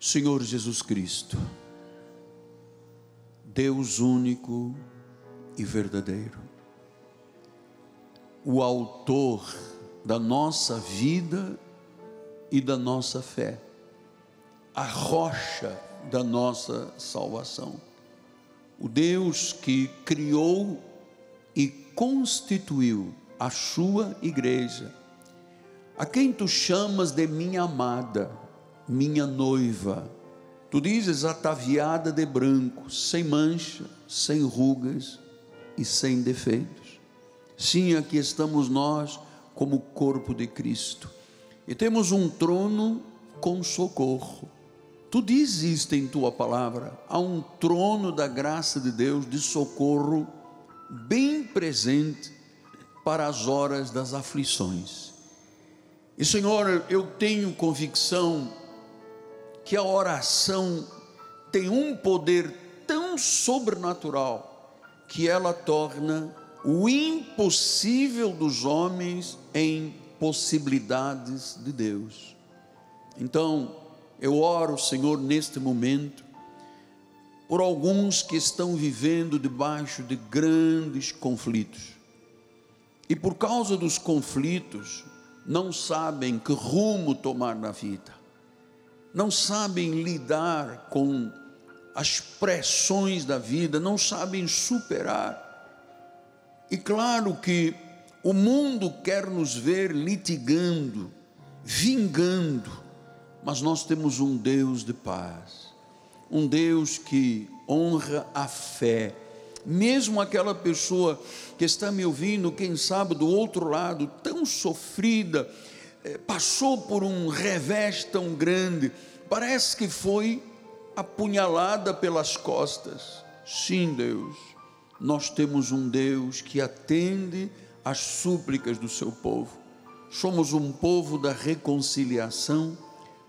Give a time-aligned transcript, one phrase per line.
[0.00, 1.36] Senhor Jesus Cristo,
[3.44, 4.72] Deus único
[5.56, 6.38] e verdadeiro,
[8.44, 9.52] o Autor
[10.04, 11.58] da nossa vida
[12.48, 13.60] e da nossa fé,
[14.72, 15.76] a rocha
[16.08, 17.80] da nossa salvação,
[18.78, 20.80] o Deus que criou
[21.56, 24.94] e constituiu a sua igreja,
[25.98, 28.30] a quem tu chamas de minha amada,
[28.88, 30.10] minha noiva.
[30.70, 35.18] Tu dizes ataviada de branco, sem mancha, sem rugas
[35.76, 36.98] e sem defeitos.
[37.56, 39.18] Sim, aqui estamos nós
[39.54, 41.10] como corpo de Cristo.
[41.66, 43.02] E temos um trono
[43.40, 44.48] com socorro.
[45.10, 46.98] Tu dizes em tua palavra.
[47.08, 50.26] Há um trono da graça de Deus de socorro
[50.88, 52.32] bem presente
[53.04, 55.14] para as horas das aflições.
[56.16, 58.52] E Senhor, eu tenho convicção
[59.68, 60.82] que a oração
[61.52, 62.50] tem um poder
[62.86, 64.74] tão sobrenatural
[65.06, 66.34] que ela torna
[66.64, 72.34] o impossível dos homens em possibilidades de Deus.
[73.18, 73.76] Então,
[74.18, 76.24] eu oro, Senhor, neste momento,
[77.46, 81.90] por alguns que estão vivendo debaixo de grandes conflitos.
[83.06, 85.04] E por causa dos conflitos,
[85.44, 88.17] não sabem que rumo tomar na vida
[89.14, 91.30] não sabem lidar com
[91.94, 95.44] as pressões da vida, não sabem superar.
[96.70, 97.74] E claro que
[98.22, 101.10] o mundo quer nos ver litigando,
[101.64, 102.70] vingando,
[103.42, 105.72] mas nós temos um Deus de paz,
[106.30, 109.14] um Deus que honra a fé.
[109.64, 111.20] Mesmo aquela pessoa
[111.56, 115.48] que está me ouvindo, quem sabe do outro lado, tão sofrida,
[116.26, 118.92] passou por um revés tão grande,
[119.28, 120.42] parece que foi
[120.96, 123.24] apunhalada pelas costas.
[123.46, 124.36] Sim, Deus,
[125.00, 127.50] nós temos um Deus que atende
[127.84, 129.56] às súplicas do seu povo.
[130.10, 132.76] Somos um povo da reconciliação,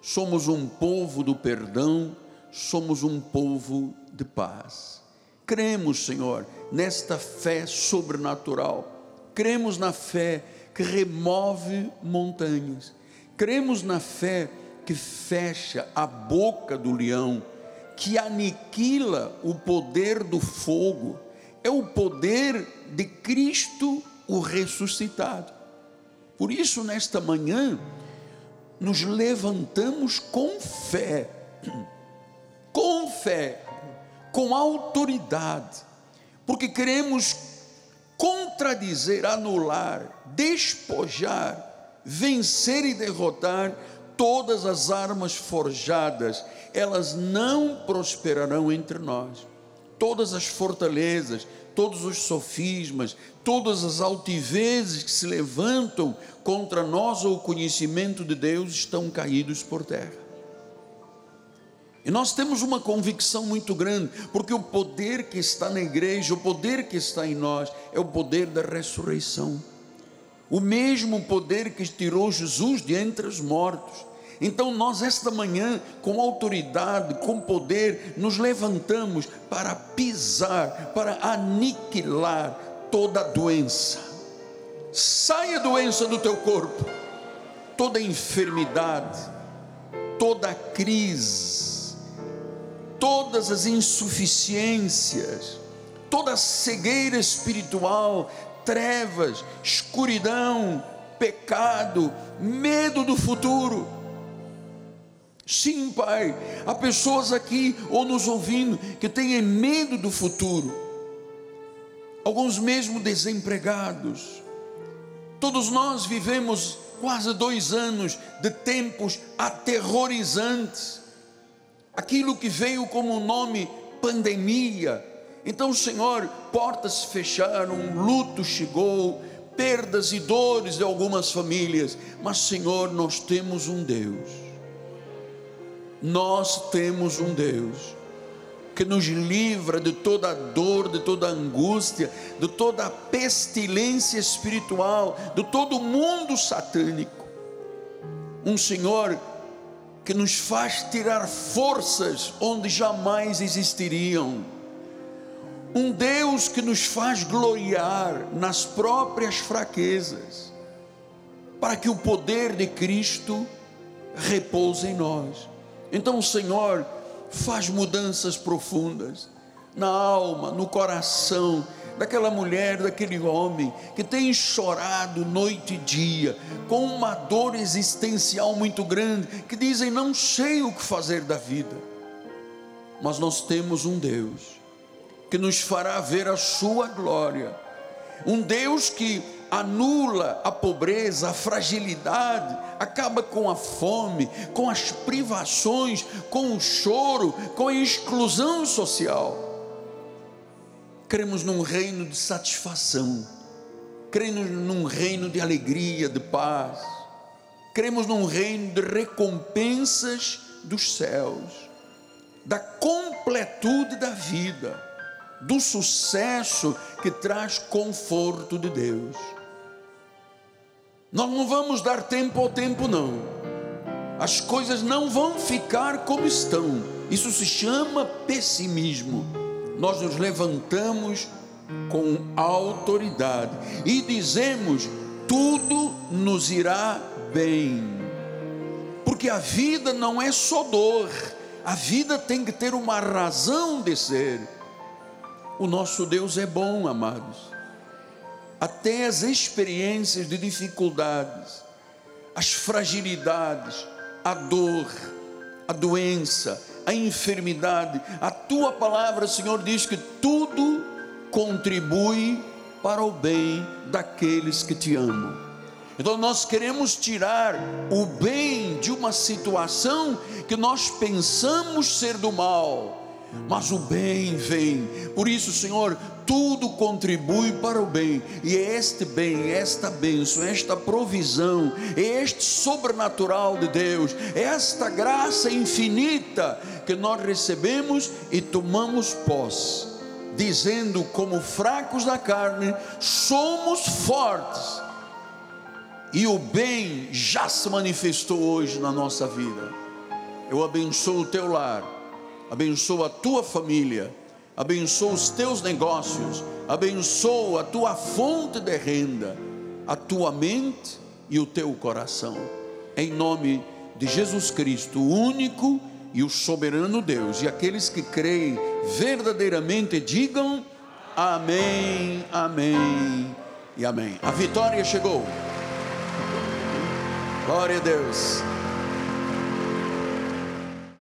[0.01, 2.15] somos um povo do perdão,
[2.51, 5.01] somos um povo de paz.
[5.45, 10.43] Cremos, Senhor, nesta fé sobrenatural, cremos na fé
[10.73, 12.93] que remove montanhas,
[13.35, 14.49] cremos na fé
[14.85, 17.43] que fecha a boca do leão,
[17.95, 21.19] que aniquila o poder do fogo,
[21.63, 22.65] é o poder
[22.95, 25.51] de Cristo o ressuscitado.
[26.37, 27.77] Por isso, nesta manhã,
[28.79, 31.29] nos levantamos com fé,
[32.71, 33.61] com fé,
[34.31, 35.81] com autoridade,
[36.45, 37.48] porque queremos
[38.59, 43.73] contradizer, anular, despojar, vencer e derrotar
[44.17, 46.43] todas as armas forjadas,
[46.73, 49.47] elas não prosperarão entre nós.
[49.97, 53.15] Todas as fortalezas, todos os sofismas,
[53.45, 59.63] todas as altivezes que se levantam contra nós ou o conhecimento de Deus estão caídos
[59.63, 60.28] por terra.
[62.03, 66.37] E nós temos uma convicção muito grande, porque o poder que está na igreja, o
[66.37, 69.61] poder que está em nós, é o poder da ressurreição.
[70.49, 74.05] O mesmo poder que tirou Jesus de entre os mortos.
[74.41, 82.57] Então, nós, esta manhã, com autoridade, com poder, nos levantamos para pisar, para aniquilar
[82.89, 83.99] toda doença.
[84.91, 86.85] Saia doença do teu corpo,
[87.77, 89.19] toda enfermidade,
[90.17, 91.68] toda crise,
[92.99, 95.59] todas as insuficiências,
[96.09, 98.29] toda cegueira espiritual,
[98.65, 100.83] trevas, escuridão,
[101.17, 103.87] pecado, medo do futuro.
[105.45, 110.71] Sim, Pai, há pessoas aqui ou nos ouvindo que têm medo do futuro,
[112.23, 114.43] alguns mesmo desempregados.
[115.39, 121.01] Todos nós vivemos quase dois anos de tempos aterrorizantes,
[121.95, 123.69] aquilo que veio como nome
[124.01, 125.03] pandemia.
[125.45, 129.21] Então, Senhor, portas fecharam, luto chegou,
[129.55, 134.49] perdas e dores de algumas famílias, mas, Senhor, nós temos um Deus
[136.01, 137.95] nós temos um Deus
[138.75, 142.09] que nos livra de toda dor, de toda angústia,
[142.39, 147.25] de toda pestilência espiritual, de todo mundo satânico.
[148.45, 149.19] Um Senhor
[150.03, 154.43] que nos faz tirar forças onde jamais existiriam.
[155.75, 160.51] Um Deus que nos faz gloriar nas próprias fraquezas,
[161.59, 163.45] para que o poder de Cristo
[164.15, 165.47] repouse em nós
[165.91, 166.85] Então o Senhor
[167.29, 169.29] faz mudanças profundas
[169.75, 171.65] na alma, no coração
[171.99, 176.37] daquela mulher, daquele homem que tem chorado noite e dia,
[176.69, 181.75] com uma dor existencial muito grande, que dizem: Não sei o que fazer da vida.
[183.01, 184.59] Mas nós temos um Deus
[185.29, 187.53] que nos fará ver a Sua glória,
[188.25, 196.05] um Deus que anula a pobreza, a fragilidade, acaba com a fome, com as privações,
[196.29, 199.48] com o choro, com a exclusão social.
[201.09, 203.27] Cremos num reino de satisfação,
[204.11, 206.79] cremos num reino de alegria, de paz,
[207.73, 211.67] cremos num reino de recompensas dos céus,
[212.45, 214.79] da completude da vida,
[215.41, 219.15] do sucesso que traz conforto de Deus.
[221.11, 223.19] Nós não vamos dar tempo ao tempo, não.
[224.19, 226.83] As coisas não vão ficar como estão.
[227.09, 229.48] Isso se chama pessimismo.
[229.79, 231.27] Nós nos levantamos
[231.89, 233.51] com autoridade
[233.85, 234.87] e dizemos:
[235.27, 237.01] tudo nos irá
[237.33, 237.83] bem.
[239.03, 241.09] Porque a vida não é só dor,
[241.65, 244.39] a vida tem que ter uma razão de ser.
[245.57, 247.49] O nosso Deus é bom, amados
[248.59, 251.63] até as experiências de dificuldades,
[252.35, 253.85] as fragilidades,
[254.23, 254.91] a dor,
[255.67, 258.01] a doença, a enfermidade.
[258.19, 260.83] A tua palavra, Senhor, diz que tudo
[261.29, 262.43] contribui
[262.81, 265.37] para o bem daqueles que te amam.
[265.99, 267.55] Então nós queremos tirar
[267.91, 273.08] o bem de uma situação que nós pensamos ser do mal,
[273.47, 274.87] mas o bem vem.
[275.15, 275.97] Por isso, Senhor,
[276.29, 282.43] tudo contribui para o bem, e é este bem, esta bênção, esta provisão, é este
[282.43, 289.87] sobrenatural de Deus, é esta graça infinita que nós recebemos e tomamos posse,
[290.35, 294.83] dizendo, como fracos da carne, somos fortes,
[296.13, 299.73] e o bem já se manifestou hoje na nossa vida.
[300.49, 301.83] Eu abençoo o teu lar,
[302.49, 304.13] abençoo a tua família
[304.59, 309.37] abençoa os teus negócios, abençoa a tua fonte de renda,
[309.87, 312.37] a tua mente e o teu coração.
[312.97, 313.63] Em nome
[313.95, 315.79] de Jesus Cristo, o único
[316.13, 317.41] e o soberano Deus.
[317.41, 318.59] E aqueles que creem
[318.97, 320.65] verdadeiramente digam
[321.15, 323.33] amém, amém
[323.77, 324.19] e amém.
[324.21, 325.25] A vitória chegou.
[327.45, 328.43] Glória a Deus.